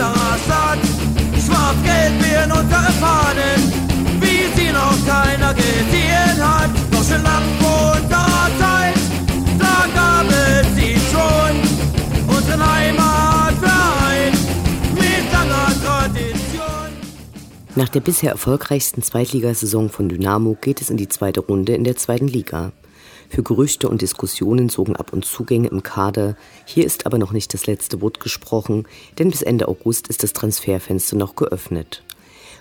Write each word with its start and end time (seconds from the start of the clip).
unserer 0.00 0.38
Stadt. 0.44 0.78
Schwarz-Gelb 1.44 2.22
werden 2.22 2.52
unsere 2.52 2.92
Fahnen, 3.00 3.60
wie 4.20 4.60
sie 4.60 4.72
noch 4.72 4.96
keiner 5.06 5.54
gesehen 5.54 6.38
hat. 6.40 6.70
Doch 6.90 7.04
schon 7.04 7.22
lang 7.22 7.42
vor 7.60 7.92
unserer 8.00 8.50
Zeit, 8.58 8.94
da 9.58 9.86
gab 9.94 10.26
es 10.28 10.74
sie 10.74 10.96
schon. 11.10 12.34
Unseren 12.34 12.74
Heimatverein 12.74 14.32
mit 14.94 15.32
langer 15.32 15.72
Tradition. 15.84 16.90
Nach 17.76 17.88
der 17.88 18.00
bisher 18.00 18.32
erfolgreichsten 18.32 19.02
Zweitligasaison 19.02 19.90
von 19.90 20.08
Dynamo 20.08 20.56
geht 20.60 20.80
es 20.80 20.90
in 20.90 20.96
die 20.96 21.08
zweite 21.08 21.40
Runde 21.40 21.74
in 21.74 21.84
der 21.84 21.96
zweiten 21.96 22.28
Liga. 22.28 22.72
Für 23.30 23.44
Gerüchte 23.44 23.88
und 23.88 24.02
Diskussionen 24.02 24.68
sorgen 24.68 24.96
ab 24.96 25.12
und 25.12 25.24
Zugänge 25.24 25.68
im 25.68 25.84
Kader. 25.84 26.36
Hier 26.64 26.84
ist 26.84 27.06
aber 27.06 27.16
noch 27.16 27.30
nicht 27.30 27.54
das 27.54 27.66
letzte 27.68 28.00
Wort 28.00 28.18
gesprochen, 28.18 28.88
denn 29.20 29.30
bis 29.30 29.42
Ende 29.42 29.68
August 29.68 30.08
ist 30.08 30.24
das 30.24 30.32
Transferfenster 30.32 31.14
noch 31.16 31.36
geöffnet. 31.36 32.02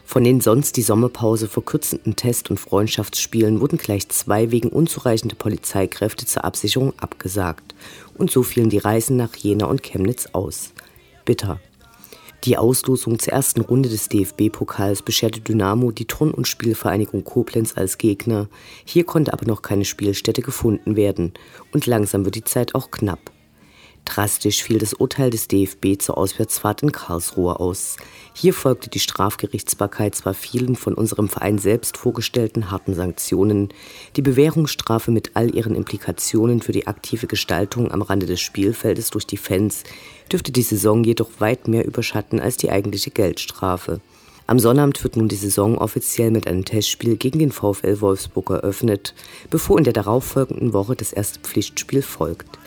Von 0.06 0.24
den 0.24 0.42
sonst 0.42 0.78
die 0.78 0.84
Sommerpause 0.84 1.48
verkürzenden 1.48 2.16
Test- 2.16 2.52
und 2.52 2.60
Freundschaftsspielen 2.60 3.62
wurden 3.62 3.80
gleich 3.80 4.10
zwei 4.10 4.52
wegen 4.52 4.70
unzureichender 4.70 5.36
Polizeikräfte 5.36 6.28
zur 6.28 6.46
Absicherung 6.46 6.94
abgesagt. 7.00 7.74
Und 8.16 8.30
so 8.30 8.44
fielen 8.44 8.70
die 8.70 8.78
Reisen 8.78 9.18
nach 9.18 9.36
Jena 9.36 9.66
und 9.66 9.82
Chemnitz 9.82 10.28
aus. 10.34 10.72
Bitter. 11.26 11.60
Die 12.46 12.58
Auslosung 12.58 13.20
zur 13.20 13.34
ersten 13.34 13.60
Runde 13.60 13.90
des 13.90 14.08
DFB-Pokals 14.08 15.02
bescherte 15.02 15.42
Dynamo 15.42 15.92
die 15.92 16.06
Turn- 16.06 16.32
und 16.34 16.48
Spielvereinigung 16.48 17.26
Koblenz 17.26 17.76
als 17.76 17.98
Gegner. 17.98 18.48
Hier 18.86 19.04
konnte 19.04 19.34
aber 19.34 19.46
noch 19.46 19.62
keine 19.62 19.84
Spielstätte 19.84 20.42
gefunden 20.42 20.96
werden 20.96 21.34
und 21.74 21.86
langsam 21.86 22.24
wird 22.24 22.36
die 22.36 22.44
Zeit 22.46 22.76
auch 22.76 22.92
knapp. 22.92 23.32
Drastisch 24.10 24.64
fiel 24.64 24.80
das 24.80 24.96
Urteil 24.96 25.30
des 25.30 25.48
DFB 25.48 26.00
zur 26.00 26.18
Auswärtsfahrt 26.18 26.82
in 26.82 26.92
Karlsruhe 26.92 27.60
aus. 27.60 27.96
Hier 28.34 28.56
folgte 28.56 28.90
die 28.90 29.00
Strafgerichtsbarkeit 29.00 30.16
zwar 30.16 30.34
vielen 30.34 30.76
von 30.76 30.96
unserem 30.96 31.30
Verein 31.30 31.60
selbst 31.60 31.96
vorgestellten 31.96 32.72
harten 32.72 32.96
Sanktionen, 32.96 33.70
die 34.16 34.24
Bewährungsstrafe 34.24 35.12
mit 35.12 35.36
all 35.36 35.54
ihren 35.54 35.76
Implikationen 35.76 36.60
für 36.62 36.72
die 36.72 36.88
aktive 36.88 37.28
Gestaltung 37.28 37.92
am 37.92 38.02
Rande 38.02 38.26
des 38.26 38.42
Spielfeldes 38.42 39.12
durch 39.12 39.28
die 39.28 39.38
Fans 39.38 39.84
dürfte 40.32 40.52
die 40.52 40.64
Saison 40.64 41.04
jedoch 41.04 41.30
weit 41.38 41.68
mehr 41.68 41.86
überschatten 41.86 42.40
als 42.40 42.58
die 42.58 42.72
eigentliche 42.72 43.12
Geldstrafe. 43.12 44.02
Am 44.48 44.58
Sonnabend 44.58 45.04
wird 45.04 45.18
nun 45.18 45.28
die 45.28 45.36
Saison 45.36 45.78
offiziell 45.78 46.32
mit 46.32 46.48
einem 46.48 46.66
Testspiel 46.66 47.16
gegen 47.16 47.38
den 47.38 47.52
VfL 47.52 48.02
Wolfsburg 48.02 48.50
eröffnet, 48.50 49.14
bevor 49.52 49.78
in 49.78 49.84
der 49.84 49.94
darauffolgenden 49.94 50.74
Woche 50.74 50.96
das 50.96 51.14
erste 51.14 51.40
Pflichtspiel 51.42 52.02
folgt. 52.02 52.59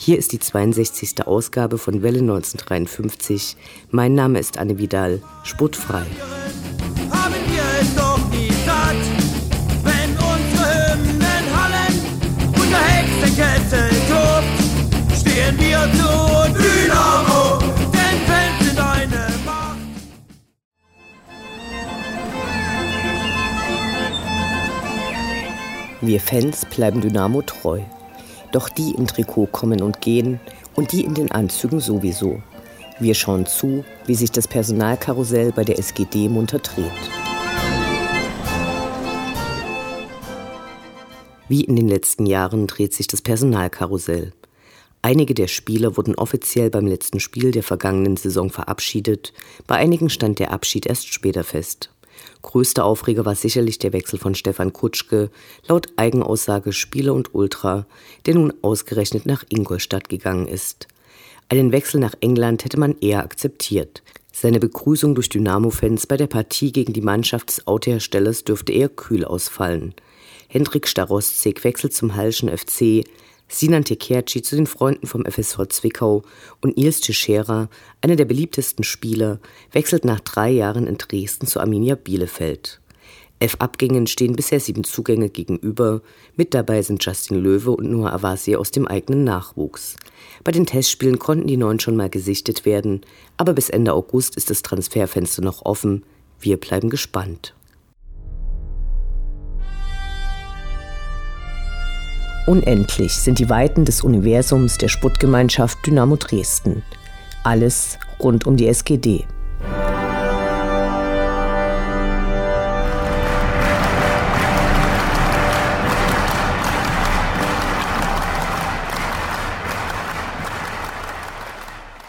Hier 0.00 0.16
ist 0.16 0.30
die 0.30 0.38
62. 0.38 1.26
Ausgabe 1.26 1.76
von 1.76 2.02
Welle 2.02 2.20
1953. 2.20 3.56
Mein 3.90 4.14
Name 4.14 4.38
ist 4.38 4.56
Anne 4.56 4.78
Vidal, 4.78 5.20
sportfrei. 5.42 6.06
Haben 7.10 7.34
wir 7.48 7.64
es 7.82 7.94
doch 7.96 8.20
nie 8.30 8.48
satt, 8.64 8.94
wenn 9.82 10.10
unsere 10.12 10.94
Hymnen 10.94 11.44
hallen 11.52 11.98
und 12.54 12.70
der 12.70 12.78
Hexenkessel 12.78 13.90
tobt, 14.08 15.18
stehen 15.18 15.58
wir 15.58 15.80
zu 15.92 16.10
Dynamo, 16.54 17.58
denn 17.92 18.18
Fans 18.28 18.58
sind 18.66 18.78
eine 18.78 19.26
Macht. 19.44 19.78
Wir 26.00 26.20
Fans 26.20 26.64
bleiben 26.66 27.00
Dynamo 27.00 27.42
treu. 27.42 27.80
Doch 28.52 28.68
die 28.68 28.92
im 28.92 29.06
Trikot 29.06 29.46
kommen 29.46 29.82
und 29.82 30.00
gehen 30.00 30.40
und 30.74 30.92
die 30.92 31.04
in 31.04 31.14
den 31.14 31.30
Anzügen 31.30 31.80
sowieso. 31.80 32.42
Wir 32.98 33.14
schauen 33.14 33.46
zu, 33.46 33.84
wie 34.06 34.14
sich 34.14 34.32
das 34.32 34.48
Personalkarussell 34.48 35.52
bei 35.52 35.64
der 35.64 35.78
SGD 35.78 36.28
munter 36.28 36.58
dreht. 36.58 36.90
Wie 41.48 41.64
in 41.64 41.76
den 41.76 41.88
letzten 41.88 42.26
Jahren 42.26 42.66
dreht 42.66 42.92
sich 42.92 43.06
das 43.06 43.22
Personalkarussell. 43.22 44.32
Einige 45.00 45.32
der 45.32 45.46
Spieler 45.46 45.96
wurden 45.96 46.14
offiziell 46.16 46.70
beim 46.70 46.86
letzten 46.86 47.20
Spiel 47.20 47.52
der 47.52 47.62
vergangenen 47.62 48.16
Saison 48.16 48.50
verabschiedet, 48.50 49.32
bei 49.66 49.76
einigen 49.76 50.10
stand 50.10 50.40
der 50.40 50.50
Abschied 50.50 50.86
erst 50.86 51.12
später 51.12 51.44
fest. 51.44 51.90
Größter 52.42 52.84
Aufreger 52.84 53.24
war 53.24 53.34
sicherlich 53.34 53.78
der 53.78 53.92
Wechsel 53.92 54.18
von 54.18 54.34
Stefan 54.34 54.72
Kutschke, 54.72 55.30
laut 55.66 55.88
Eigenaussage 55.96 56.72
Spieler 56.72 57.14
und 57.14 57.34
Ultra, 57.34 57.86
der 58.26 58.34
nun 58.34 58.52
ausgerechnet 58.62 59.26
nach 59.26 59.44
Ingolstadt 59.48 60.08
gegangen 60.08 60.46
ist. 60.46 60.86
Einen 61.48 61.72
Wechsel 61.72 62.00
nach 62.00 62.14
England 62.20 62.64
hätte 62.64 62.78
man 62.78 62.96
eher 63.00 63.22
akzeptiert. 63.22 64.02
Seine 64.32 64.60
Begrüßung 64.60 65.14
durch 65.14 65.30
Dynamo-Fans 65.30 66.06
bei 66.06 66.16
der 66.16 66.26
Partie 66.28 66.70
gegen 66.70 66.92
die 66.92 67.00
Mannschaft 67.00 67.48
des 67.48 67.66
Autoherstellers 67.66 68.44
dürfte 68.44 68.72
eher 68.72 68.88
kühl 68.88 69.24
ausfallen. 69.24 69.94
Hendrik 70.46 70.86
Starostzig 70.86 71.64
wechselt 71.64 71.92
zum 71.92 72.14
Hallschen 72.14 72.48
FC, 72.48 73.04
Sinan 73.48 73.84
Tekerci 73.84 74.42
zu 74.42 74.56
den 74.56 74.66
Freunden 74.66 75.06
vom 75.06 75.24
FSV 75.24 75.66
Zwickau 75.70 76.22
und 76.60 76.76
Nils 76.76 77.00
Teixeira, 77.00 77.70
einer 78.02 78.16
der 78.16 78.26
beliebtesten 78.26 78.84
Spieler, 78.84 79.40
wechselt 79.72 80.04
nach 80.04 80.20
drei 80.20 80.50
Jahren 80.50 80.86
in 80.86 80.98
Dresden 80.98 81.46
zu 81.46 81.58
Arminia 81.58 81.94
Bielefeld. 81.94 82.80
Elf 83.40 83.56
Abgängen 83.60 84.06
stehen 84.06 84.34
bisher 84.34 84.58
sieben 84.58 84.84
Zugänge 84.84 85.30
gegenüber. 85.30 86.02
Mit 86.36 86.54
dabei 86.54 86.82
sind 86.82 87.04
Justin 87.04 87.38
Löwe 87.38 87.70
und 87.70 87.90
Noah 87.90 88.12
Avasi 88.12 88.56
aus 88.56 88.72
dem 88.72 88.86
eigenen 88.86 89.24
Nachwuchs. 89.24 89.96
Bei 90.42 90.52
den 90.52 90.66
Testspielen 90.66 91.18
konnten 91.18 91.46
die 91.46 91.56
neun 91.56 91.78
schon 91.78 91.96
mal 91.96 92.10
gesichtet 92.10 92.66
werden, 92.66 93.02
aber 93.36 93.52
bis 93.54 93.70
Ende 93.70 93.92
August 93.92 94.36
ist 94.36 94.50
das 94.50 94.62
Transferfenster 94.62 95.42
noch 95.42 95.64
offen. 95.64 96.02
Wir 96.40 96.56
bleiben 96.56 96.90
gespannt. 96.90 97.54
Unendlich 102.48 103.12
sind 103.12 103.40
die 103.40 103.50
Weiten 103.50 103.84
des 103.84 104.00
Universums 104.00 104.78
der 104.78 104.88
Sputtgemeinschaft 104.88 105.86
Dynamo 105.86 106.16
Dresden. 106.16 106.82
Alles 107.44 107.98
rund 108.20 108.46
um 108.46 108.56
die 108.56 108.66
SGD. 108.66 109.26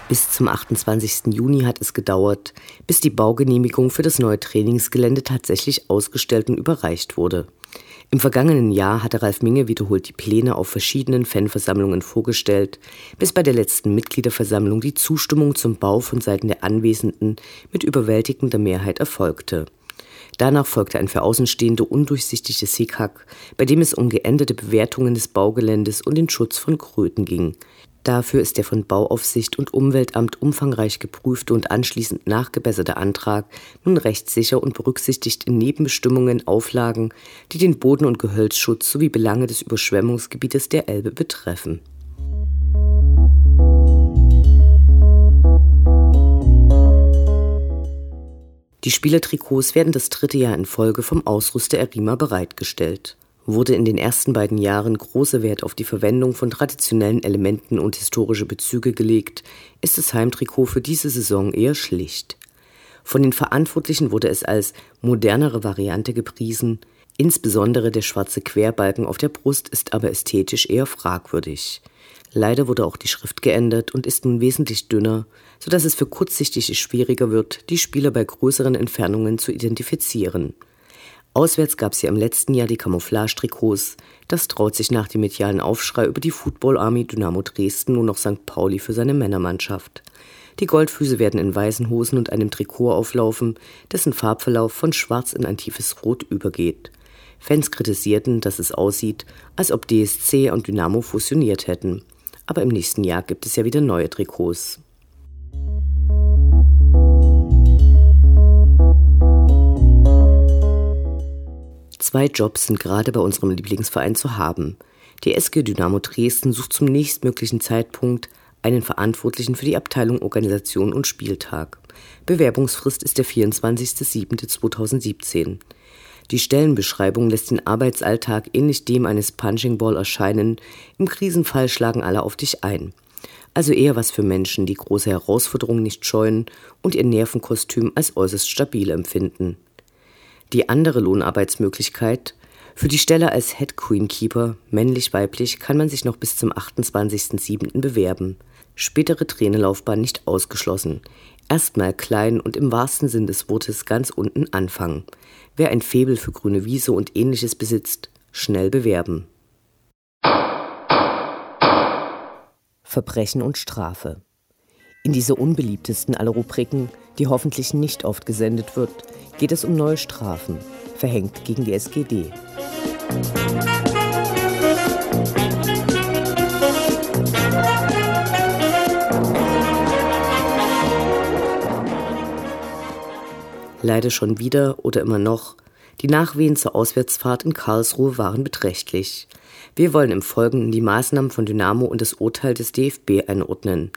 Bis 0.07 0.31
zum 0.31 0.47
28. 0.47 1.33
Juni 1.33 1.63
hat 1.63 1.81
es 1.81 1.93
gedauert, 1.93 2.53
bis 2.87 3.01
die 3.01 3.09
Baugenehmigung 3.09 3.89
für 3.89 4.03
das 4.03 4.19
neue 4.19 4.39
Trainingsgelände 4.39 5.21
tatsächlich 5.21 5.89
ausgestellt 5.89 6.49
und 6.49 6.57
überreicht 6.57 7.17
wurde. 7.17 7.47
Im 8.11 8.19
vergangenen 8.19 8.71
Jahr 8.71 9.03
hatte 9.03 9.21
Ralf 9.21 9.43
Minge 9.43 9.67
wiederholt 9.67 10.07
die 10.07 10.13
Pläne 10.13 10.55
auf 10.55 10.67
verschiedenen 10.67 11.25
Fanversammlungen 11.25 12.01
vorgestellt, 12.01 12.79
bis 13.19 13.33
bei 13.33 13.43
der 13.43 13.53
letzten 13.53 13.93
Mitgliederversammlung 13.93 14.81
die 14.81 14.95
Zustimmung 14.95 15.53
zum 15.53 15.75
Bau 15.75 15.99
von 15.99 16.19
Seiten 16.19 16.47
der 16.47 16.63
Anwesenden 16.63 17.35
mit 17.71 17.83
überwältigender 17.83 18.57
Mehrheit 18.57 18.99
erfolgte. 18.99 19.65
Danach 20.39 20.65
folgte 20.65 20.97
ein 20.97 21.07
für 21.07 21.21
Außenstehende 21.21 21.83
undurchsichtiges 21.83 22.75
Hickhack, 22.75 23.27
bei 23.57 23.65
dem 23.65 23.79
es 23.79 23.93
um 23.93 24.09
geänderte 24.09 24.55
Bewertungen 24.55 25.13
des 25.13 25.27
Baugeländes 25.27 26.01
und 26.01 26.15
den 26.15 26.29
Schutz 26.29 26.57
von 26.57 26.79
Kröten 26.79 27.25
ging. 27.25 27.57
Dafür 28.03 28.41
ist 28.41 28.57
der 28.57 28.63
von 28.63 28.85
Bauaufsicht 28.85 29.59
und 29.59 29.73
Umweltamt 29.73 30.41
umfangreich 30.41 30.99
geprüfte 30.99 31.53
und 31.53 31.69
anschließend 31.69 32.27
nachgebesserte 32.27 32.97
Antrag 32.97 33.45
nun 33.83 33.97
rechtssicher 33.97 34.63
und 34.63 34.73
berücksichtigt 34.73 35.43
in 35.43 35.57
Nebenbestimmungen 35.57 36.47
Auflagen, 36.47 37.13
die 37.51 37.57
den 37.57 37.77
Boden- 37.77 38.05
und 38.05 38.17
Gehölzschutz 38.17 38.89
sowie 38.89 39.09
Belange 39.09 39.47
des 39.47 39.61
Überschwemmungsgebietes 39.61 40.69
der 40.69 40.87
Elbe 40.87 41.11
betreffen. 41.11 41.81
Die 48.85 48.91
Spielertrikots 48.91 49.75
werden 49.75 49.91
das 49.91 50.09
dritte 50.09 50.37
Jahr 50.37 50.55
in 50.55 50.65
Folge 50.65 51.03
vom 51.03 51.27
Ausrüster 51.27 51.77
Erima 51.77 52.15
bereitgestellt 52.15 53.17
wurde 53.45 53.75
in 53.75 53.85
den 53.85 53.97
ersten 53.97 54.33
beiden 54.33 54.57
Jahren 54.57 54.97
großer 54.97 55.41
Wert 55.41 55.63
auf 55.63 55.75
die 55.75 55.83
Verwendung 55.83 56.33
von 56.33 56.49
traditionellen 56.49 57.23
Elementen 57.23 57.79
und 57.79 57.95
historische 57.95 58.45
Bezüge 58.45 58.93
gelegt, 58.93 59.43
ist 59.81 59.97
das 59.97 60.13
Heimtrikot 60.13 60.65
für 60.65 60.81
diese 60.81 61.09
Saison 61.09 61.53
eher 61.53 61.75
schlicht. 61.75 62.37
Von 63.03 63.23
den 63.23 63.33
Verantwortlichen 63.33 64.11
wurde 64.11 64.29
es 64.29 64.43
als 64.43 64.73
modernere 65.01 65.63
Variante 65.63 66.13
gepriesen, 66.13 66.79
insbesondere 67.17 67.91
der 67.91 68.01
schwarze 68.01 68.41
Querbalken 68.41 69.05
auf 69.05 69.17
der 69.17 69.29
Brust 69.29 69.69
ist 69.69 69.93
aber 69.93 70.11
ästhetisch 70.11 70.69
eher 70.69 70.85
fragwürdig. 70.85 71.81
Leider 72.31 72.67
wurde 72.67 72.85
auch 72.85 72.97
die 72.97 73.07
Schrift 73.07 73.41
geändert 73.41 73.95
und 73.95 74.05
ist 74.05 74.25
nun 74.25 74.39
wesentlich 74.39 74.87
dünner, 74.87 75.25
so 75.57 75.71
dass 75.71 75.85
es 75.85 75.95
für 75.95 76.05
Kurzsichtige 76.05 76.75
schwieriger 76.75 77.31
wird, 77.31 77.69
die 77.69 77.79
Spieler 77.79 78.11
bei 78.11 78.23
größeren 78.23 78.75
Entfernungen 78.75 79.39
zu 79.39 79.51
identifizieren. 79.51 80.53
Auswärts 81.33 81.77
gab 81.77 81.93
es 81.93 82.01
ja 82.01 82.09
im 82.09 82.15
letzten 82.15 82.55
Jahr 82.55 82.65
die 82.65 82.77
Camouflage-Trikots. 82.77 83.97
Das 84.27 84.47
traut 84.47 84.75
sich 84.75 84.89
nach 84.89 85.07
dem 85.07 85.21
medialen 85.21 85.61
Aufschrei 85.61 86.05
über 86.05 86.19
die 86.19 86.31
Football 86.31 86.77
Army 86.77 87.05
Dynamo 87.05 87.43
Dresden 87.43 87.93
nur 87.93 88.03
noch 88.03 88.17
St. 88.17 88.45
Pauli 88.47 88.79
für 88.79 88.93
seine 88.93 89.13
Männermannschaft. 89.13 90.01
Die 90.59 90.65
Goldfüße 90.65 91.19
werden 91.19 91.39
in 91.39 91.53
weißen 91.53 91.89
Hosen 91.89 92.17
und 92.17 92.31
einem 92.31 92.49
Trikot 92.49 92.91
auflaufen, 92.91 93.55
dessen 93.91 94.11
Farbverlauf 94.11 94.73
von 94.73 94.91
schwarz 94.91 95.33
in 95.33 95.45
ein 95.45 95.55
tiefes 95.55 96.03
Rot 96.03 96.23
übergeht. 96.23 96.91
Fans 97.39 97.71
kritisierten, 97.71 98.41
dass 98.41 98.59
es 98.59 98.71
aussieht, 98.71 99.25
als 99.55 99.71
ob 99.71 99.87
DSC 99.87 100.49
und 100.51 100.67
Dynamo 100.67 101.01
fusioniert 101.01 101.67
hätten. 101.67 102.03
Aber 102.47 102.63
im 102.63 102.69
nächsten 102.69 103.03
Jahr 103.03 103.21
gibt 103.21 103.45
es 103.45 103.55
ja 103.55 103.63
wieder 103.63 103.81
neue 103.81 104.09
Trikots. 104.09 104.79
Zwei 112.09 112.25
Jobs 112.25 112.65
sind 112.65 112.79
gerade 112.79 113.11
bei 113.11 113.19
unserem 113.19 113.51
Lieblingsverein 113.51 114.15
zu 114.15 114.35
haben. 114.35 114.77
Die 115.23 115.35
SG 115.35 115.61
Dynamo 115.61 115.99
Dresden 115.99 116.53
sucht 116.53 116.73
zum 116.73 116.87
nächstmöglichen 116.87 117.61
Zeitpunkt 117.61 118.29
einen 118.63 118.81
Verantwortlichen 118.81 119.53
für 119.53 119.65
die 119.65 119.77
Abteilung 119.77 120.19
Organisation 120.23 120.91
und 120.91 121.05
Spieltag. 121.05 121.77
Bewerbungsfrist 122.25 123.03
ist 123.03 123.19
der 123.19 123.25
24.07.2017. 123.25 125.59
Die 126.31 126.39
Stellenbeschreibung 126.39 127.29
lässt 127.29 127.51
den 127.51 127.67
Arbeitsalltag 127.67 128.49
ähnlich 128.53 128.85
dem 128.85 129.05
eines 129.05 129.31
Punching 129.31 129.77
Ball 129.77 129.95
erscheinen. 129.95 130.55
Im 130.97 131.07
Krisenfall 131.07 131.69
schlagen 131.69 132.01
alle 132.01 132.23
auf 132.23 132.35
dich 132.35 132.63
ein. 132.63 132.91
Also 133.53 133.71
eher 133.71 133.95
was 133.95 134.09
für 134.09 134.23
Menschen, 134.23 134.65
die 134.65 134.73
große 134.73 135.11
Herausforderungen 135.11 135.83
nicht 135.83 136.07
scheuen 136.07 136.47
und 136.81 136.95
ihr 136.95 137.03
Nervenkostüm 137.03 137.91
als 137.93 138.17
äußerst 138.17 138.49
stabil 138.49 138.89
empfinden. 138.89 139.57
Die 140.51 140.67
andere 140.67 140.99
Lohnarbeitsmöglichkeit 140.99 142.33
für 142.73 142.87
die 142.87 142.97
Stelle 142.97 143.31
als 143.31 143.57
Head 143.57 143.77
Queenkeeper, 143.77 144.55
männlich-weiblich, 144.71 145.59
kann 145.59 145.77
man 145.77 145.89
sich 145.89 146.05
noch 146.05 146.15
bis 146.17 146.37
zum 146.37 146.51
28.07. 146.51 147.79
bewerben. 147.79 148.37
Spätere 148.73 149.27
Trainerlaufbahn 149.27 150.01
nicht 150.01 150.25
ausgeschlossen. 150.25 151.01
Erstmal 151.49 151.93
klein 151.93 152.39
und 152.39 152.57
im 152.57 152.71
wahrsten 152.71 153.09
Sinn 153.09 153.27
des 153.27 153.47
Wortes 153.49 153.85
ganz 153.85 154.09
unten 154.09 154.51
anfangen. 154.51 155.03
Wer 155.55 155.69
ein 155.69 155.81
Febel 155.81 156.17
für 156.17 156.31
grüne 156.31 156.65
Wiese 156.65 156.93
und 156.93 157.15
ähnliches 157.15 157.53
besitzt, 157.53 158.09
schnell 158.31 158.71
bewerben. 158.71 159.27
Verbrechen 162.81 163.43
und 163.43 163.59
Strafe. 163.59 164.21
In 165.03 165.13
dieser 165.13 165.37
unbeliebtesten 165.37 166.15
aller 166.15 166.31
Rubriken, 166.31 166.89
die 167.19 167.27
hoffentlich 167.27 167.73
nicht 167.73 168.03
oft 168.03 168.25
gesendet 168.25 168.75
wird, 168.75 168.91
geht 169.39 169.51
es 169.53 169.63
um 169.63 169.75
neue 169.75 169.97
Strafen, 169.97 170.57
verhängt 170.97 171.45
gegen 171.45 171.63
die 171.63 171.73
SGD. 171.73 172.31
Leider 183.81 184.09
schon 184.11 184.39
wieder 184.39 184.75
oder 184.83 185.01
immer 185.01 185.19
noch. 185.19 185.55
Die 186.01 186.07
Nachwehen 186.07 186.57
zur 186.57 186.75
Auswärtsfahrt 186.75 187.43
in 187.43 187.53
Karlsruhe 187.53 188.17
waren 188.17 188.43
beträchtlich. 188.43 189.27
Wir 189.75 189.93
wollen 189.93 190.11
im 190.11 190.21
Folgenden 190.21 190.71
die 190.71 190.81
Maßnahmen 190.81 191.31
von 191.31 191.45
Dynamo 191.45 191.85
und 191.85 192.01
das 192.01 192.13
Urteil 192.13 192.53
des 192.53 192.73
DFB 192.73 193.27
einordnen. 193.27 193.91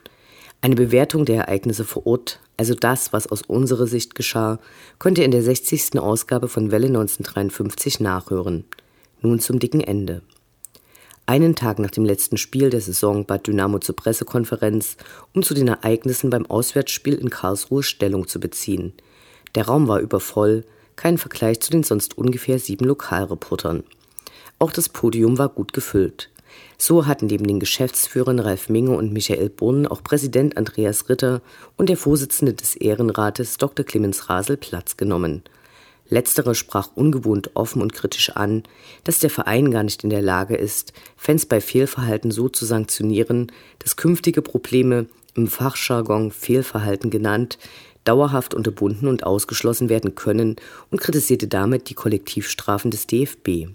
Eine 0.60 0.76
Bewertung 0.76 1.24
der 1.24 1.46
Ereignisse 1.46 1.84
vor 1.84 2.06
Ort, 2.06 2.38
also 2.56 2.74
das, 2.74 3.12
was 3.12 3.26
aus 3.26 3.42
unserer 3.42 3.86
Sicht 3.86 4.14
geschah, 4.14 4.58
könnt 4.98 5.18
ihr 5.18 5.24
in 5.24 5.30
der 5.30 5.42
60. 5.42 5.98
Ausgabe 5.98 6.48
von 6.48 6.70
Welle 6.70 6.88
1953 6.88 8.00
nachhören. 8.00 8.64
Nun 9.20 9.40
zum 9.40 9.58
dicken 9.58 9.80
Ende. 9.80 10.22
Einen 11.24 11.54
Tag 11.54 11.78
nach 11.78 11.90
dem 11.90 12.04
letzten 12.04 12.36
Spiel 12.36 12.68
der 12.68 12.80
Saison 12.80 13.24
bat 13.24 13.46
Dynamo 13.46 13.78
zur 13.78 13.94
Pressekonferenz, 13.94 14.96
um 15.32 15.42
zu 15.42 15.54
den 15.54 15.68
Ereignissen 15.68 16.30
beim 16.30 16.46
Auswärtsspiel 16.46 17.14
in 17.14 17.30
Karlsruhe 17.30 17.82
Stellung 17.82 18.26
zu 18.26 18.40
beziehen. 18.40 18.92
Der 19.54 19.66
Raum 19.66 19.86
war 19.86 20.00
übervoll, 20.00 20.64
kein 20.96 21.18
Vergleich 21.18 21.60
zu 21.60 21.70
den 21.70 21.84
sonst 21.84 22.18
ungefähr 22.18 22.58
sieben 22.58 22.84
Lokalreportern. 22.84 23.84
Auch 24.58 24.72
das 24.72 24.88
Podium 24.88 25.38
war 25.38 25.48
gut 25.48 25.72
gefüllt. 25.72 26.30
So 26.78 27.06
hatten 27.06 27.26
neben 27.26 27.46
den 27.46 27.60
Geschäftsführern 27.60 28.38
Ralf 28.38 28.68
Minge 28.68 28.96
und 28.96 29.12
Michael 29.12 29.50
Brunn 29.50 29.86
auch 29.86 30.02
Präsident 30.02 30.56
Andreas 30.56 31.08
Ritter 31.08 31.42
und 31.76 31.88
der 31.88 31.96
Vorsitzende 31.96 32.54
des 32.54 32.74
Ehrenrates 32.74 33.58
Dr. 33.58 33.84
Clemens 33.84 34.28
Rasel 34.28 34.56
Platz 34.56 34.96
genommen. 34.96 35.42
Letzterer 36.08 36.54
sprach 36.54 36.90
ungewohnt 36.94 37.52
offen 37.54 37.80
und 37.80 37.94
kritisch 37.94 38.30
an, 38.30 38.64
dass 39.04 39.18
der 39.18 39.30
Verein 39.30 39.70
gar 39.70 39.82
nicht 39.82 40.04
in 40.04 40.10
der 40.10 40.20
Lage 40.20 40.56
ist, 40.56 40.92
Fans 41.16 41.46
bei 41.46 41.60
Fehlverhalten 41.60 42.30
so 42.30 42.48
zu 42.48 42.66
sanktionieren, 42.66 43.50
dass 43.78 43.96
künftige 43.96 44.42
Probleme, 44.42 45.06
im 45.34 45.46
Fachjargon 45.46 46.30
Fehlverhalten 46.30 47.08
genannt, 47.08 47.58
dauerhaft 48.04 48.52
unterbunden 48.52 49.08
und 49.08 49.24
ausgeschlossen 49.24 49.88
werden 49.88 50.14
können 50.14 50.56
und 50.90 51.00
kritisierte 51.00 51.48
damit 51.48 51.88
die 51.88 51.94
Kollektivstrafen 51.94 52.90
des 52.90 53.06
DFB. 53.06 53.68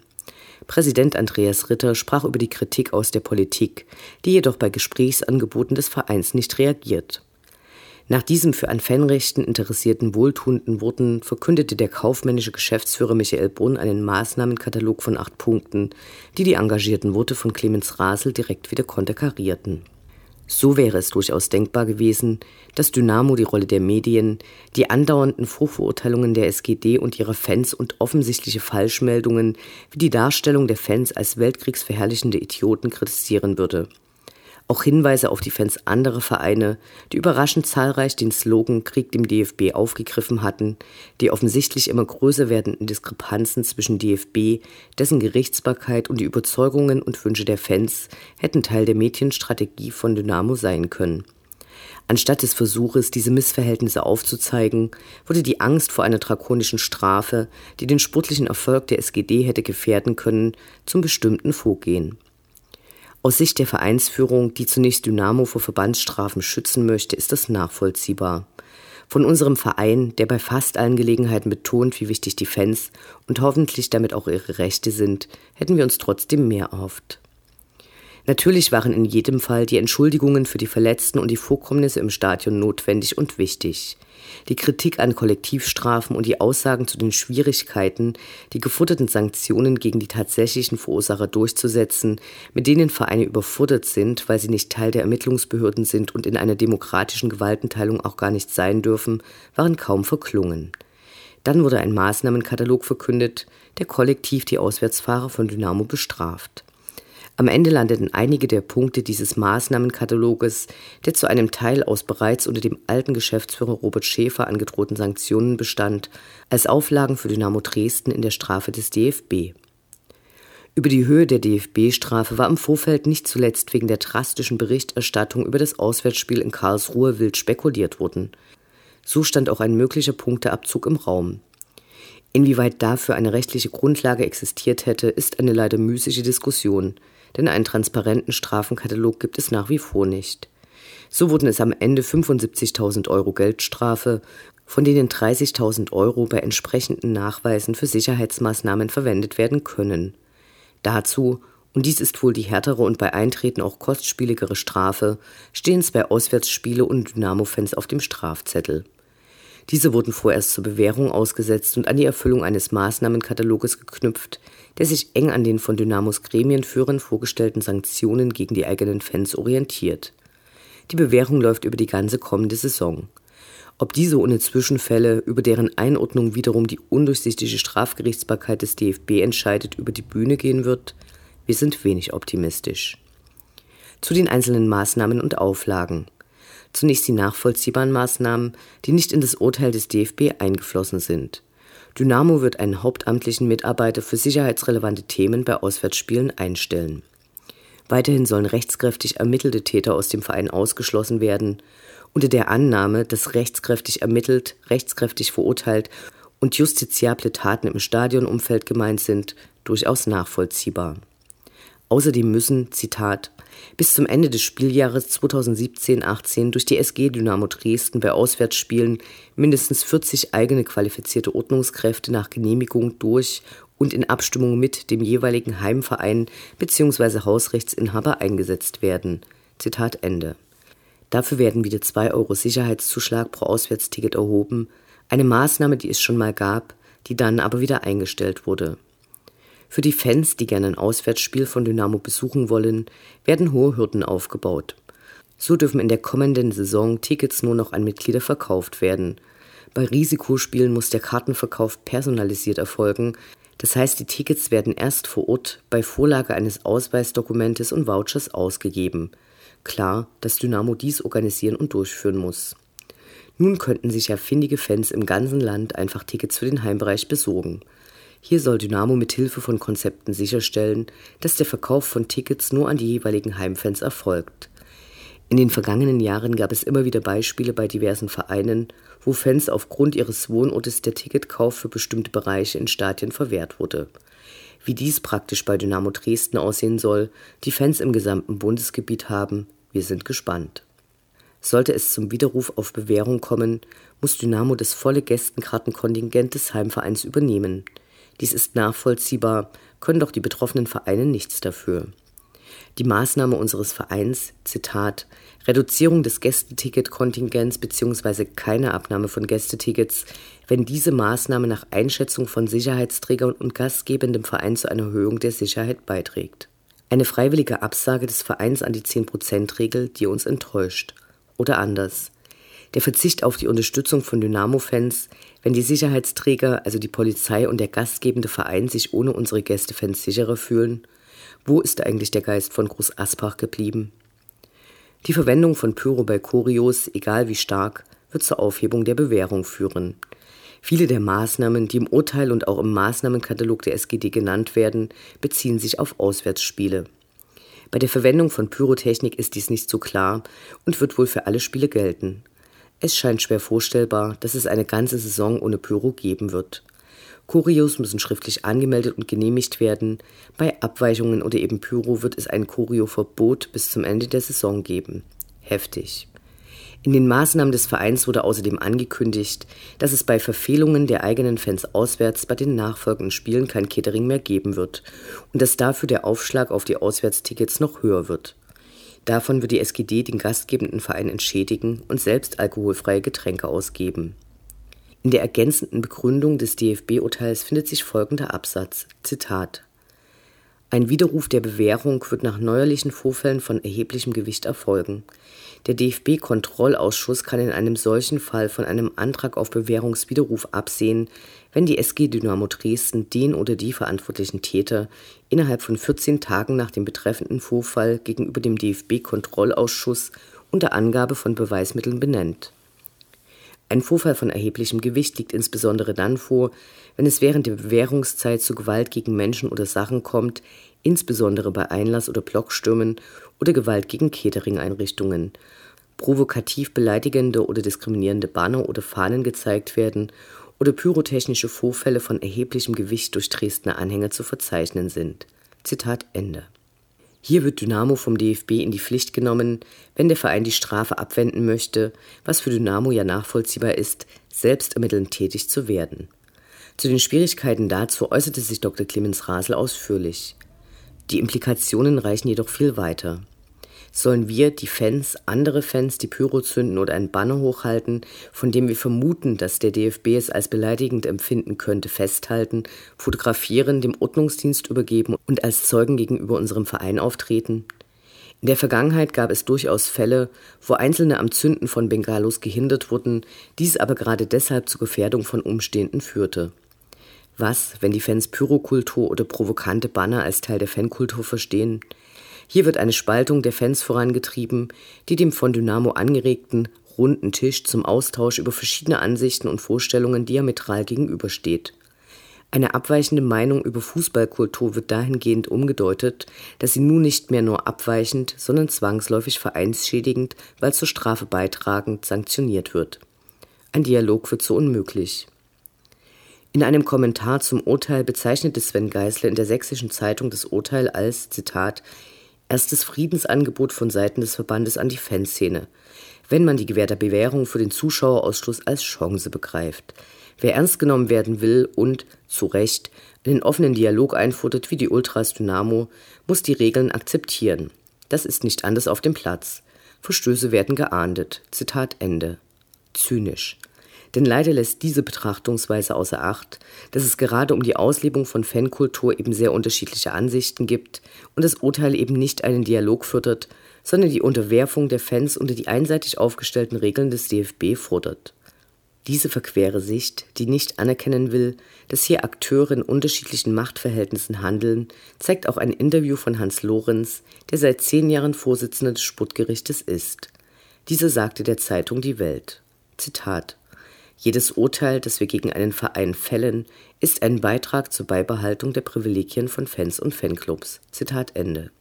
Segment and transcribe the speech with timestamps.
[0.66, 3.86] Präsident Andreas Ritter sprach über die Kritik aus der Politik,
[4.26, 7.22] die jedoch bei Gesprächsangeboten des Vereins nicht reagiert.
[8.10, 14.04] Nach diesem für an Fanrechten interessierten wohltuenden Worten verkündete der kaufmännische Geschäftsführer Michael Brunn einen
[14.04, 15.90] Maßnahmenkatalog von acht Punkten,
[16.38, 19.82] die die engagierten Worte von Clemens Rasel direkt wieder konterkarierten.
[20.48, 22.40] So wäre es durchaus denkbar gewesen,
[22.76, 24.40] dass Dynamo die Rolle der Medien,
[24.76, 29.58] die andauernden Vorverurteilungen der SGD und ihrer Fans und offensichtliche Falschmeldungen
[29.92, 33.90] wie die Darstellung der Fans als weltkriegsverherrlichende Idioten kritisieren würde
[34.68, 36.78] auch Hinweise auf die Fans anderer Vereine,
[37.12, 40.78] die überraschend zahlreich den Slogan Krieg dem DFB aufgegriffen hatten,
[41.22, 44.64] die offensichtlich immer größer werdenden Diskrepanzen zwischen DFB,
[44.98, 50.56] dessen Gerichtsbarkeit und die Überzeugungen und Wünsche der Fans hätten Teil der Medienstrategie von Dynamo
[50.56, 51.24] sein können.
[52.10, 54.92] Anstatt des Versuches, diese Missverhältnisse aufzuzeigen,
[55.26, 57.48] wurde die Angst vor einer drakonischen Strafe,
[57.80, 60.54] die den sportlichen Erfolg der SGD hätte gefährden können,
[60.86, 62.18] zum bestimmten Vorgehen.
[63.28, 68.48] Aus Sicht der Vereinsführung, die zunächst Dynamo vor Verbandsstrafen schützen möchte, ist das nachvollziehbar.
[69.10, 72.90] Von unserem Verein, der bei fast allen Gelegenheiten betont, wie wichtig die Fans
[73.28, 77.20] und hoffentlich damit auch ihre Rechte sind, hätten wir uns trotzdem mehr erhofft.
[78.28, 82.60] Natürlich waren in jedem Fall die Entschuldigungen für die Verletzten und die Vorkommnisse im Stadion
[82.60, 83.98] notwendig und wichtig.
[84.50, 88.16] Die Kritik an Kollektivstrafen und die Aussagen zu den Schwierigkeiten,
[88.52, 92.20] die geforderten Sanktionen gegen die tatsächlichen Verursacher durchzusetzen,
[92.54, 96.56] mit denen Vereine überfordert sind, weil sie nicht Teil der Ermittlungsbehörden sind und in einer
[96.56, 99.24] demokratischen Gewaltenteilung auch gar nicht sein dürfen,
[99.56, 100.74] waren kaum verklungen.
[101.46, 103.46] Dann wurde ein Maßnahmenkatalog verkündet,
[103.78, 106.66] der kollektiv die Auswärtsfahrer von Dynamo bestraft.
[107.40, 110.66] Am Ende landeten einige der Punkte dieses Maßnahmenkataloges,
[111.06, 116.10] der zu einem Teil aus bereits unter dem alten Geschäftsführer Robert Schäfer angedrohten Sanktionen bestand,
[116.50, 119.54] als Auflagen für Dynamo Dresden in der Strafe des DFB.
[120.74, 125.60] Über die Höhe der DFB-Strafe war im Vorfeld nicht zuletzt wegen der drastischen Berichterstattung über
[125.60, 128.32] das Auswärtsspiel in Karlsruhe wild spekuliert worden.
[129.06, 131.42] So stand auch ein möglicher Punkteabzug im Raum.
[132.34, 136.96] Inwieweit dafür eine rechtliche Grundlage existiert hätte, ist eine leider müßige Diskussion
[137.38, 140.50] denn einen transparenten Strafenkatalog gibt es nach wie vor nicht.
[141.10, 144.22] So wurden es am Ende 75.000 Euro Geldstrafe,
[144.66, 150.16] von denen 30.000 Euro bei entsprechenden Nachweisen für Sicherheitsmaßnahmen verwendet werden können.
[150.84, 151.42] Dazu,
[151.74, 155.20] und dies ist wohl die härtere und bei Eintreten auch kostspieligere Strafe,
[155.54, 158.84] stehen zwei Auswärtsspiele und Dynamo-Fans auf dem Strafzettel.
[159.70, 164.40] Diese wurden vorerst zur Bewährung ausgesetzt und an die Erfüllung eines Maßnahmenkataloges geknüpft,
[164.78, 170.14] der sich eng an den von Dynamos Gremienführern vorgestellten Sanktionen gegen die eigenen Fans orientiert.
[170.92, 173.10] Die Bewährung läuft über die ganze kommende Saison.
[173.78, 179.92] Ob diese ohne Zwischenfälle, über deren Einordnung wiederum die undurchsichtige Strafgerichtsbarkeit des DFB entscheidet, über
[179.92, 180.96] die Bühne gehen wird,
[181.46, 182.98] wir sind wenig optimistisch.
[184.02, 186.08] Zu den einzelnen Maßnahmen und Auflagen.
[186.78, 188.56] Zunächst die nachvollziehbaren Maßnahmen,
[188.86, 191.42] die nicht in das Urteil des DFB eingeflossen sind.
[191.98, 197.02] Dynamo wird einen hauptamtlichen Mitarbeiter für sicherheitsrelevante Themen bei Auswärtsspielen einstellen.
[197.90, 201.64] Weiterhin sollen rechtskräftig ermittelte Täter aus dem Verein ausgeschlossen werden,
[202.14, 205.90] unter der Annahme, dass rechtskräftig ermittelt, rechtskräftig verurteilt
[206.40, 210.98] und justiziable Taten im Stadionumfeld gemeint sind, durchaus nachvollziehbar.
[211.90, 213.32] Außerdem müssen, Zitat,
[213.78, 219.00] bis zum Ende des Spieljahres 2017-18 durch die SG Dynamo Dresden bei Auswärtsspielen
[219.36, 223.42] mindestens 40 eigene qualifizierte Ordnungskräfte nach Genehmigung durch
[223.78, 226.28] und in Abstimmung mit dem jeweiligen Heimverein
[226.60, 227.22] bzw.
[227.22, 229.22] Hausrechtsinhaber eingesetzt werden.
[229.60, 230.36] Zitat Ende.
[231.10, 234.68] Dafür werden wieder 2 Euro Sicherheitszuschlag pro Auswärtsticket erhoben,
[235.10, 236.74] eine Maßnahme, die es schon mal gab,
[237.08, 238.78] die dann aber wieder eingestellt wurde.
[239.70, 242.86] Für die Fans, die gerne ein Auswärtsspiel von Dynamo besuchen wollen,
[243.26, 244.76] werden hohe Hürden aufgebaut.
[245.38, 249.18] So dürfen in der kommenden Saison Tickets nur noch an Mitglieder verkauft werden.
[249.74, 253.14] Bei Risikospielen muss der Kartenverkauf personalisiert erfolgen.
[253.60, 259.12] Das heißt, die Tickets werden erst vor Ort bei Vorlage eines Ausweisdokumentes und Vouchers ausgegeben.
[259.64, 262.56] Klar, dass Dynamo dies organisieren und durchführen muss.
[263.38, 267.62] Nun könnten sich ja findige Fans im ganzen Land einfach Tickets für den Heimbereich besorgen.
[268.22, 270.88] Hier soll Dynamo mit Hilfe von Konzepten sicherstellen,
[271.22, 274.50] dass der Verkauf von Tickets nur an die jeweiligen Heimfans erfolgt.
[275.30, 278.70] In den vergangenen Jahren gab es immer wieder Beispiele bei diversen Vereinen,
[279.02, 283.88] wo Fans aufgrund ihres Wohnortes der Ticketkauf für bestimmte Bereiche in Stadien verwehrt wurde.
[284.64, 287.10] Wie dies praktisch bei Dynamo Dresden aussehen soll,
[287.44, 290.64] die Fans im gesamten Bundesgebiet haben, wir sind gespannt.
[291.42, 293.62] Sollte es zum Widerruf auf Bewährung kommen,
[294.02, 297.64] muss Dynamo das volle Gästenkartenkontingent des Heimvereins übernehmen.
[298.22, 301.88] Dies ist nachvollziehbar, können doch die betroffenen Vereine nichts dafür.
[302.78, 305.08] Die Maßnahme unseres Vereins, Zitat,
[305.48, 308.26] Reduzierung des Gästeticket-Kontingents bzw.
[308.26, 310.06] keine Abnahme von Gästetickets,
[310.48, 315.86] wenn diese Maßnahme nach Einschätzung von Sicherheitsträgern und gastgebendem Verein zu einer Erhöhung der Sicherheit
[315.86, 316.50] beiträgt.
[316.90, 320.94] Eine freiwillige Absage des Vereins an die 10%-Regel, die uns enttäuscht.
[321.38, 322.12] Oder anders
[322.74, 325.10] der Verzicht auf die Unterstützung von Dynamo-Fans,
[325.44, 330.38] wenn die Sicherheitsträger, also die Polizei und der gastgebende Verein sich ohne unsere Gästefans sicherer
[330.38, 330.86] fühlen?
[331.46, 333.92] Wo ist eigentlich der Geist von Groß Aspach geblieben?
[335.06, 339.96] Die Verwendung von Pyro bei Choreos, egal wie stark, wird zur Aufhebung der Bewährung führen.
[340.62, 344.90] Viele der Maßnahmen, die im Urteil und auch im Maßnahmenkatalog der SGD genannt werden,
[345.22, 346.86] beziehen sich auf Auswärtsspiele.
[347.72, 350.24] Bei der Verwendung von Pyrotechnik ist dies nicht so klar
[350.66, 352.24] und wird wohl für alle Spiele gelten.
[352.80, 356.64] Es scheint schwer vorstellbar, dass es eine ganze Saison ohne Pyro geben wird.
[357.26, 359.98] Choreos müssen schriftlich angemeldet und genehmigt werden.
[360.38, 365.04] Bei Abweichungen oder eben Pyro wird es ein Choreo-Verbot bis zum Ende der Saison geben.
[365.42, 366.08] Heftig.
[366.84, 369.46] In den Maßnahmen des Vereins wurde außerdem angekündigt,
[369.78, 374.20] dass es bei Verfehlungen der eigenen Fans auswärts bei den nachfolgenden Spielen kein Catering mehr
[374.20, 374.84] geben wird
[375.34, 378.37] und dass dafür der Aufschlag auf die Auswärtstickets noch höher wird.
[379.08, 384.16] Davon wird die SGD den gastgebenden Verein entschädigen und selbst alkoholfreie Getränke ausgeben.
[385.02, 389.64] In der ergänzenden Begründung des DFB-Urteils findet sich folgender Absatz: Zitat
[390.70, 395.04] ein Widerruf der Bewährung wird nach neuerlichen Vorfällen von erheblichem Gewicht erfolgen.
[395.66, 401.08] Der DFB-Kontrollausschuss kann in einem solchen Fall von einem Antrag auf Bewährungswiderruf absehen,
[401.58, 404.88] wenn die SG Dynamo Dresden den oder die verantwortlichen Täter
[405.30, 410.12] innerhalb von 14 Tagen nach dem betreffenden Vorfall gegenüber dem DFB-Kontrollausschuss
[410.52, 412.54] unter Angabe von Beweismitteln benennt.
[413.70, 416.52] Ein Vorfall von erheblichem Gewicht liegt insbesondere dann vor,
[416.96, 420.44] wenn es während der Bewährungszeit zu Gewalt gegen Menschen oder Sachen kommt,
[420.84, 422.98] insbesondere bei Einlass- oder Blockstürmen
[423.42, 425.32] oder Gewalt gegen Catering-Einrichtungen,
[425.98, 430.12] provokativ beleidigende oder diskriminierende Banner oder Fahnen gezeigt werden
[430.60, 435.28] oder pyrotechnische Vorfälle von erheblichem Gewicht durch Dresdner Anhänger zu verzeichnen sind.
[435.64, 436.44] Zitat Ende.
[437.22, 439.60] Hier wird Dynamo vom DFB in die Pflicht genommen,
[439.96, 441.92] wenn der Verein die Strafe abwenden möchte,
[442.24, 446.08] was für Dynamo ja nachvollziehbar ist, selbst ermittelnd tätig zu werden.
[446.78, 448.86] Zu den Schwierigkeiten dazu äußerte sich Dr.
[448.86, 450.36] Clemens Rasel ausführlich.
[451.10, 453.22] Die Implikationen reichen jedoch viel weiter.
[453.98, 458.02] Sollen wir, die Fans, andere Fans, die Pyro zünden oder einen Banner hochhalten,
[458.32, 462.62] von dem wir vermuten, dass der DFB es als beleidigend empfinden könnte, festhalten,
[462.96, 467.66] fotografieren, dem Ordnungsdienst übergeben und als Zeugen gegenüber unserem Verein auftreten?
[468.40, 470.30] In der Vergangenheit gab es durchaus Fälle,
[470.62, 473.26] wo Einzelne am Zünden von Bengalos gehindert wurden,
[473.58, 476.52] dies aber gerade deshalb zur Gefährdung von Umstehenden führte.
[477.40, 481.80] Was, wenn die Fans Pyrokultur oder provokante Banner als Teil der Fankultur verstehen?
[482.48, 484.70] Hier wird eine Spaltung der Fans vorangetrieben,
[485.10, 490.84] die dem von Dynamo angeregten runden Tisch zum Austausch über verschiedene Ansichten und Vorstellungen diametral
[490.84, 491.74] gegenübersteht.
[492.50, 496.26] Eine abweichende Meinung über Fußballkultur wird dahingehend umgedeutet,
[496.60, 502.74] dass sie nun nicht mehr nur abweichend, sondern zwangsläufig vereinsschädigend, weil zur Strafe beitragend sanktioniert
[502.74, 503.00] wird.
[503.74, 505.28] Ein Dialog wird so unmöglich.
[506.54, 511.30] In einem Kommentar zum Urteil bezeichnete Sven Geißler in der Sächsischen Zeitung das Urteil als,
[511.30, 511.84] Zitat,
[512.50, 515.68] erstes Friedensangebot von Seiten des Verbandes an die Fanszene,
[516.30, 519.94] wenn man die gewährte Bewährung für den Zuschauerausschluss als Chance begreift.
[520.40, 522.92] Wer ernst genommen werden will und, zu Recht,
[523.26, 525.90] einen offenen Dialog einfordert wie die Ultras Dynamo,
[526.28, 527.72] muss die Regeln akzeptieren.
[528.10, 529.64] Das ist nicht anders auf dem Platz.
[530.02, 531.42] Verstöße werden geahndet.
[531.52, 532.38] Zitat Ende.
[532.94, 533.58] Zynisch.
[534.18, 536.58] Denn leider lässt diese Betrachtungsweise außer Acht,
[536.90, 541.04] dass es gerade um die Auslebung von Fankultur eben sehr unterschiedliche Ansichten gibt
[541.36, 543.48] und das Urteil eben nicht einen Dialog fördert,
[543.84, 548.34] sondern die Unterwerfung der Fans unter die einseitig aufgestellten Regeln des DFB fordert.
[549.06, 551.56] Diese verquere Sicht, die nicht anerkennen will,
[551.88, 554.88] dass hier Akteure in unterschiedlichen Machtverhältnissen handeln,
[555.20, 560.30] zeigt auch ein Interview von Hans Lorenz, der seit zehn Jahren Vorsitzender des Sputtgerichtes ist.
[560.90, 562.64] Dieser sagte der Zeitung Die Welt.
[562.98, 563.58] Zitat
[564.18, 566.66] jedes Urteil, das wir gegen einen Verein fällen,
[567.00, 570.82] ist ein Beitrag zur Beibehaltung der Privilegien von Fans und Fanclubs.
[570.92, 571.72] Zitat Ende.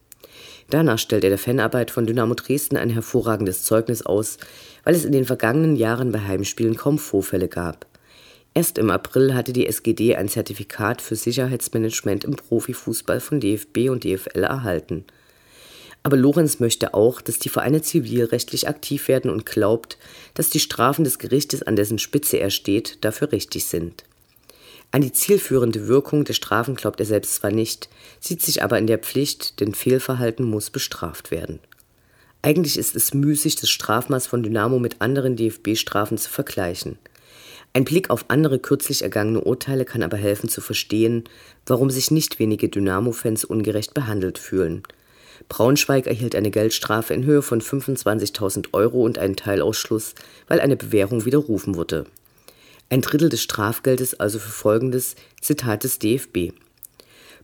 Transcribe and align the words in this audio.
Danach 0.68 0.98
stellt 0.98 1.24
er 1.24 1.30
der 1.30 1.38
Fanarbeit 1.38 1.90
von 1.90 2.06
Dynamo 2.06 2.34
Dresden 2.34 2.76
ein 2.76 2.90
hervorragendes 2.90 3.62
Zeugnis 3.62 4.04
aus, 4.04 4.36
weil 4.84 4.94
es 4.94 5.04
in 5.04 5.12
den 5.12 5.24
vergangenen 5.24 5.76
Jahren 5.76 6.12
bei 6.12 6.20
Heimspielen 6.20 6.76
kaum 6.76 6.98
Vorfälle 6.98 7.48
gab. 7.48 7.86
Erst 8.52 8.78
im 8.78 8.90
April 8.90 9.34
hatte 9.34 9.52
die 9.52 9.66
SGD 9.66 10.16
ein 10.16 10.28
Zertifikat 10.28 11.02
für 11.02 11.14
Sicherheitsmanagement 11.14 12.24
im 12.24 12.36
Profifußball 12.36 13.20
von 13.20 13.40
DFB 13.40 13.90
und 13.90 14.04
DFL 14.04 14.44
erhalten. 14.44 15.04
Aber 16.06 16.16
Lorenz 16.16 16.60
möchte 16.60 16.94
auch, 16.94 17.20
dass 17.20 17.40
die 17.40 17.48
Vereine 17.48 17.82
zivilrechtlich 17.82 18.68
aktiv 18.68 19.08
werden 19.08 19.28
und 19.28 19.44
glaubt, 19.44 19.98
dass 20.34 20.50
die 20.50 20.60
Strafen 20.60 21.02
des 21.02 21.18
Gerichtes, 21.18 21.64
an 21.64 21.74
dessen 21.74 21.98
Spitze 21.98 22.36
er 22.36 22.50
steht, 22.50 22.98
dafür 23.04 23.32
richtig 23.32 23.64
sind. 23.64 24.04
An 24.92 25.00
die 25.00 25.10
zielführende 25.10 25.88
Wirkung 25.88 26.22
der 26.24 26.34
Strafen 26.34 26.76
glaubt 26.76 27.00
er 27.00 27.06
selbst 27.06 27.34
zwar 27.34 27.50
nicht, 27.50 27.88
sieht 28.20 28.40
sich 28.40 28.62
aber 28.62 28.78
in 28.78 28.86
der 28.86 28.98
Pflicht, 28.98 29.58
denn 29.58 29.74
Fehlverhalten 29.74 30.48
muss 30.48 30.70
bestraft 30.70 31.32
werden. 31.32 31.58
Eigentlich 32.40 32.78
ist 32.78 32.94
es 32.94 33.12
müßig, 33.12 33.56
das 33.56 33.70
Strafmaß 33.70 34.28
von 34.28 34.44
Dynamo 34.44 34.78
mit 34.78 35.00
anderen 35.00 35.34
DFB-Strafen 35.34 36.18
zu 36.18 36.30
vergleichen. 36.30 36.98
Ein 37.72 37.84
Blick 37.84 38.10
auf 38.10 38.26
andere 38.28 38.60
kürzlich 38.60 39.02
ergangene 39.02 39.40
Urteile 39.40 39.84
kann 39.84 40.04
aber 40.04 40.18
helfen 40.18 40.48
zu 40.48 40.60
verstehen, 40.60 41.24
warum 41.66 41.90
sich 41.90 42.12
nicht 42.12 42.38
wenige 42.38 42.68
Dynamo-Fans 42.68 43.44
ungerecht 43.44 43.92
behandelt 43.92 44.38
fühlen– 44.38 44.84
Braunschweig 45.48 46.06
erhielt 46.06 46.34
eine 46.34 46.50
Geldstrafe 46.50 47.14
in 47.14 47.24
Höhe 47.24 47.42
von 47.42 47.60
25.000 47.60 48.68
Euro 48.72 49.02
und 49.02 49.18
einen 49.18 49.36
Teilausschluss, 49.36 50.14
weil 50.48 50.60
eine 50.60 50.76
Bewährung 50.76 51.24
widerrufen 51.24 51.74
wurde. 51.74 52.06
Ein 52.88 53.00
Drittel 53.00 53.28
des 53.28 53.42
Strafgeldes 53.42 54.18
also 54.20 54.38
für 54.38 54.50
folgendes 54.50 55.16
Zitat 55.40 55.84
des 55.84 55.98
DFB. 55.98 56.52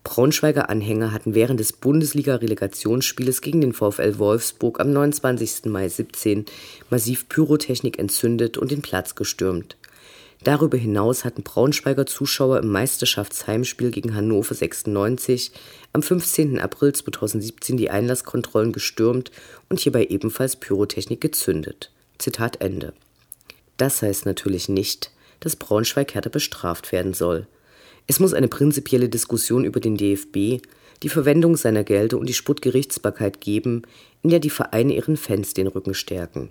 Braunschweiger 0.04 0.68
Anhänger 0.68 1.12
hatten 1.12 1.34
während 1.34 1.60
des 1.60 1.72
Bundesliga-Relegationsspieles 1.72 3.40
gegen 3.40 3.60
den 3.60 3.72
VfL 3.72 4.18
Wolfsburg 4.18 4.80
am 4.80 4.92
29. 4.92 5.66
Mai 5.66 5.88
17 5.88 6.46
massiv 6.90 7.28
Pyrotechnik 7.28 7.98
entzündet 7.98 8.58
und 8.58 8.72
den 8.72 8.82
Platz 8.82 9.14
gestürmt. 9.14 9.76
Darüber 10.44 10.76
hinaus 10.76 11.24
hatten 11.24 11.44
Braunschweiger 11.44 12.04
Zuschauer 12.04 12.58
im 12.58 12.68
Meisterschaftsheimspiel 12.68 13.92
gegen 13.92 14.16
Hannover 14.16 14.54
96 14.54 15.52
am 15.92 16.02
15. 16.02 16.58
April 16.58 16.92
2017 16.92 17.76
die 17.76 17.90
Einlasskontrollen 17.90 18.72
gestürmt 18.72 19.30
und 19.68 19.78
hierbei 19.78 20.06
ebenfalls 20.06 20.56
Pyrotechnik 20.56 21.20
gezündet. 21.20 21.92
Zitat 22.18 22.60
Ende. 22.60 22.92
Das 23.76 24.02
heißt 24.02 24.26
natürlich 24.26 24.68
nicht, 24.68 25.12
dass 25.38 25.54
Braunschweig 25.54 26.12
härter 26.14 26.30
bestraft 26.30 26.90
werden 26.90 27.14
soll. 27.14 27.46
Es 28.08 28.18
muss 28.18 28.34
eine 28.34 28.48
prinzipielle 28.48 29.08
Diskussion 29.08 29.64
über 29.64 29.78
den 29.78 29.96
DFB, 29.96 30.60
die 31.04 31.08
Verwendung 31.08 31.56
seiner 31.56 31.84
Gelder 31.84 32.18
und 32.18 32.28
die 32.28 32.34
Sputtgerichtsbarkeit 32.34 33.40
geben, 33.40 33.82
in 34.22 34.30
der 34.30 34.40
die 34.40 34.50
Vereine 34.50 34.94
ihren 34.94 35.16
Fans 35.16 35.54
den 35.54 35.68
Rücken 35.68 35.94
stärken. 35.94 36.50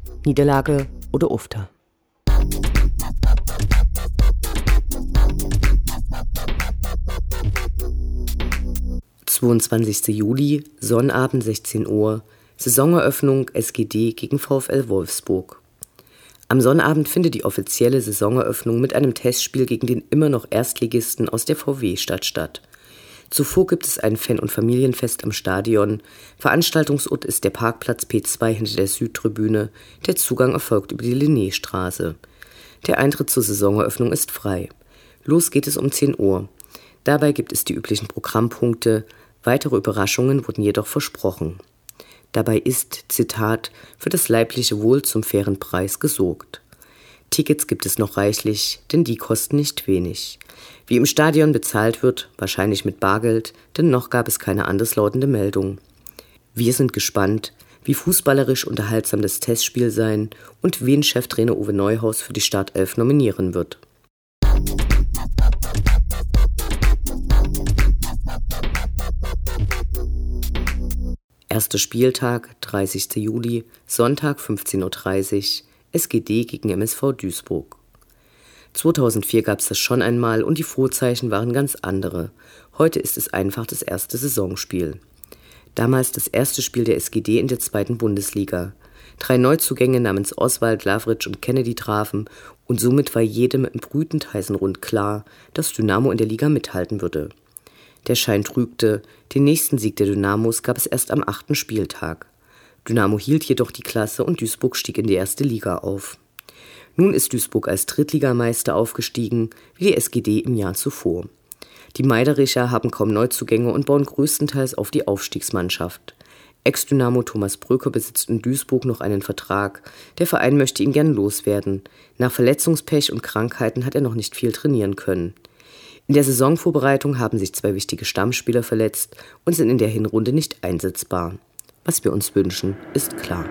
Niederlage 0.25 0.87
oder 1.11 1.31
Ufter. 1.31 1.69
22. 9.25 10.15
Juli, 10.15 10.63
Sonnabend 10.79 11.43
16 11.43 11.87
Uhr, 11.87 12.23
Saisoneröffnung 12.57 13.49
SGD 13.53 14.11
gegen 14.13 14.37
VfL 14.37 14.87
Wolfsburg. 14.87 15.59
Am 16.47 16.61
Sonnabend 16.61 17.09
findet 17.09 17.33
die 17.33 17.43
offizielle 17.43 18.01
Saisoneröffnung 18.01 18.79
mit 18.79 18.93
einem 18.93 19.15
Testspiel 19.15 19.65
gegen 19.65 19.87
den 19.87 20.03
immer 20.11 20.29
noch 20.29 20.45
Erstligisten 20.51 21.29
aus 21.29 21.45
der 21.45 21.55
VW-Stadt 21.55 22.25
statt. 22.25 22.61
Zuvor 23.31 23.65
gibt 23.65 23.87
es 23.87 23.97
ein 23.97 24.17
Fan- 24.17 24.39
und 24.39 24.51
Familienfest 24.51 25.23
am 25.23 25.31
Stadion. 25.31 26.03
Veranstaltungsort 26.37 27.25
ist 27.25 27.43
der 27.43 27.49
Parkplatz 27.49 28.03
P2 28.03 28.47
hinter 28.49 28.75
der 28.75 28.87
Südtribüne. 28.87 29.69
Der 30.05 30.15
Zugang 30.15 30.53
erfolgt 30.53 30.91
über 30.91 31.01
die 31.01 31.15
Linnéstraße. 31.15 32.13
Der 32.85 32.99
Eintritt 32.99 33.31
zur 33.31 33.41
Saisoneröffnung 33.41 34.11
ist 34.11 34.29
frei. 34.29 34.69
Los 35.23 35.49
geht 35.49 35.65
es 35.65 35.77
um 35.77 35.91
10 35.91 36.19
Uhr. 36.19 36.47
Dabei 37.03 37.31
gibt 37.31 37.51
es 37.51 37.63
die 37.63 37.73
üblichen 37.73 38.07
Programmpunkte, 38.07 39.05
Weitere 39.43 39.77
Überraschungen 39.77 40.47
wurden 40.47 40.61
jedoch 40.61 40.85
versprochen. 40.85 41.57
Dabei 42.31 42.57
ist, 42.57 43.05
Zitat, 43.07 43.71
für 43.97 44.09
das 44.09 44.29
leibliche 44.29 44.81
Wohl 44.81 45.01
zum 45.01 45.23
fairen 45.23 45.59
Preis 45.59 45.99
gesorgt. 45.99 46.60
Tickets 47.31 47.65
gibt 47.65 47.85
es 47.85 47.97
noch 47.97 48.17
reichlich, 48.17 48.81
denn 48.91 49.05
die 49.05 49.15
kosten 49.15 49.55
nicht 49.55 49.87
wenig. 49.87 50.37
Wie 50.85 50.97
im 50.97 51.05
Stadion 51.05 51.53
bezahlt 51.53 52.03
wird, 52.03 52.29
wahrscheinlich 52.37 52.83
mit 52.83 52.99
Bargeld, 52.99 53.53
denn 53.77 53.89
noch 53.89 54.09
gab 54.09 54.27
es 54.27 54.37
keine 54.37 54.65
anderslautende 54.65 55.27
Meldung. 55.27 55.77
Wir 56.53 56.73
sind 56.73 56.91
gespannt, 56.91 57.53
wie 57.85 57.93
fußballerisch 57.93 58.67
unterhaltsam 58.67 59.21
das 59.21 59.39
Testspiel 59.39 59.91
sein 59.91 60.29
und 60.61 60.85
wen 60.85 61.03
Cheftrainer 61.03 61.57
Uwe 61.57 61.71
Neuhaus 61.71 62.21
für 62.21 62.33
die 62.33 62.41
Startelf 62.41 62.97
nominieren 62.97 63.53
wird. 63.53 63.79
Erster 71.47 71.77
Spieltag, 71.77 72.59
30. 72.59 73.15
Juli, 73.15 73.63
Sonntag 73.87 74.39
15.30 74.39 75.61
Uhr, 75.61 75.70
SGD 75.93 76.45
gegen 76.45 76.69
MSV 76.69 77.13
Duisburg. 77.17 77.75
2004 78.73 79.43
gab 79.43 79.59
es 79.59 79.67
das 79.67 79.77
schon 79.77 80.01
einmal 80.01 80.43
und 80.43 80.57
die 80.57 80.63
Vorzeichen 80.63 81.31
waren 81.31 81.51
ganz 81.51 81.75
andere. 81.81 82.31
Heute 82.77 82.99
ist 82.99 83.17
es 83.17 83.33
einfach 83.33 83.65
das 83.65 83.81
erste 83.81 84.17
Saisonspiel. 84.17 84.99
Damals 85.75 86.13
das 86.13 86.27
erste 86.27 86.61
Spiel 86.61 86.85
der 86.85 86.95
SGD 86.95 87.39
in 87.39 87.47
der 87.47 87.59
zweiten 87.59 87.97
Bundesliga. 87.97 88.73
Drei 89.19 89.37
Neuzugänge 89.37 89.99
namens 89.99 90.37
Oswald, 90.37 90.85
Lavritsch 90.85 91.27
und 91.27 91.41
Kennedy 91.41 91.75
trafen 91.75 92.29
und 92.65 92.79
somit 92.79 93.13
war 93.13 93.21
jedem 93.21 93.65
im 93.65 93.79
brütend 93.81 94.33
heißen 94.33 94.55
Rund 94.55 94.81
klar, 94.81 95.25
dass 95.53 95.73
Dynamo 95.73 96.09
in 96.11 96.17
der 96.17 96.27
Liga 96.27 96.47
mithalten 96.47 97.01
würde. 97.01 97.29
Der 98.07 98.15
Schein 98.15 98.43
trügte, 98.43 99.01
den 99.35 99.43
nächsten 99.43 99.77
Sieg 99.77 99.97
der 99.97 100.07
Dynamos 100.07 100.63
gab 100.63 100.77
es 100.77 100.85
erst 100.85 101.11
am 101.11 101.23
achten 101.25 101.55
Spieltag. 101.55 102.30
Dynamo 102.87 103.19
hielt 103.19 103.43
jedoch 103.43 103.71
die 103.71 103.83
Klasse 103.83 104.23
und 104.23 104.41
Duisburg 104.41 104.75
stieg 104.75 104.97
in 104.97 105.07
die 105.07 105.13
erste 105.13 105.43
Liga 105.43 105.77
auf. 105.77 106.17
Nun 106.95 107.13
ist 107.13 107.31
Duisburg 107.31 107.67
als 107.67 107.85
Drittligameister 107.85 108.75
aufgestiegen, 108.75 109.51
wie 109.75 109.85
die 109.85 109.97
SGD 109.97 110.39
im 110.39 110.55
Jahr 110.55 110.73
zuvor. 110.73 111.25
Die 111.97 112.03
Meidericher 112.03 112.71
haben 112.71 112.91
kaum 112.91 113.13
Neuzugänge 113.13 113.71
und 113.71 113.85
bauen 113.85 114.05
größtenteils 114.05 114.75
auf 114.75 114.91
die 114.91 115.07
Aufstiegsmannschaft. 115.07 116.15
Ex-Dynamo 116.63 117.23
Thomas 117.23 117.57
Bröker 117.57 117.89
besitzt 117.89 118.29
in 118.29 118.41
Duisburg 118.41 118.85
noch 118.85 119.01
einen 119.01 119.21
Vertrag. 119.21 119.81
Der 120.19 120.27
Verein 120.27 120.57
möchte 120.57 120.83
ihn 120.83 120.91
gern 120.91 121.13
loswerden. 121.13 121.81
Nach 122.17 122.31
Verletzungspech 122.31 123.11
und 123.11 123.23
Krankheiten 123.23 123.85
hat 123.85 123.95
er 123.95 124.01
noch 124.01 124.13
nicht 124.13 124.35
viel 124.35 124.51
trainieren 124.51 124.95
können. 124.95 125.33
In 126.07 126.13
der 126.13 126.23
Saisonvorbereitung 126.23 127.19
haben 127.19 127.37
sich 127.37 127.53
zwei 127.53 127.73
wichtige 127.73 128.05
Stammspieler 128.05 128.63
verletzt 128.63 129.15
und 129.45 129.53
sind 129.53 129.69
in 129.69 129.77
der 129.77 129.87
Hinrunde 129.87 130.33
nicht 130.33 130.63
einsetzbar. 130.63 131.35
Was 131.83 132.03
wir 132.03 132.13
uns 132.13 132.35
wünschen, 132.35 132.77
ist 132.93 133.17
klar. 133.17 133.45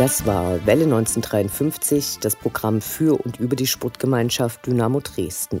Das 0.00 0.24
war 0.24 0.64
Welle 0.64 0.84
1953, 0.84 2.20
das 2.22 2.34
Programm 2.34 2.80
für 2.80 3.22
und 3.22 3.38
über 3.38 3.54
die 3.54 3.66
Sportgemeinschaft 3.66 4.64
Dynamo 4.64 5.00
Dresden. 5.00 5.60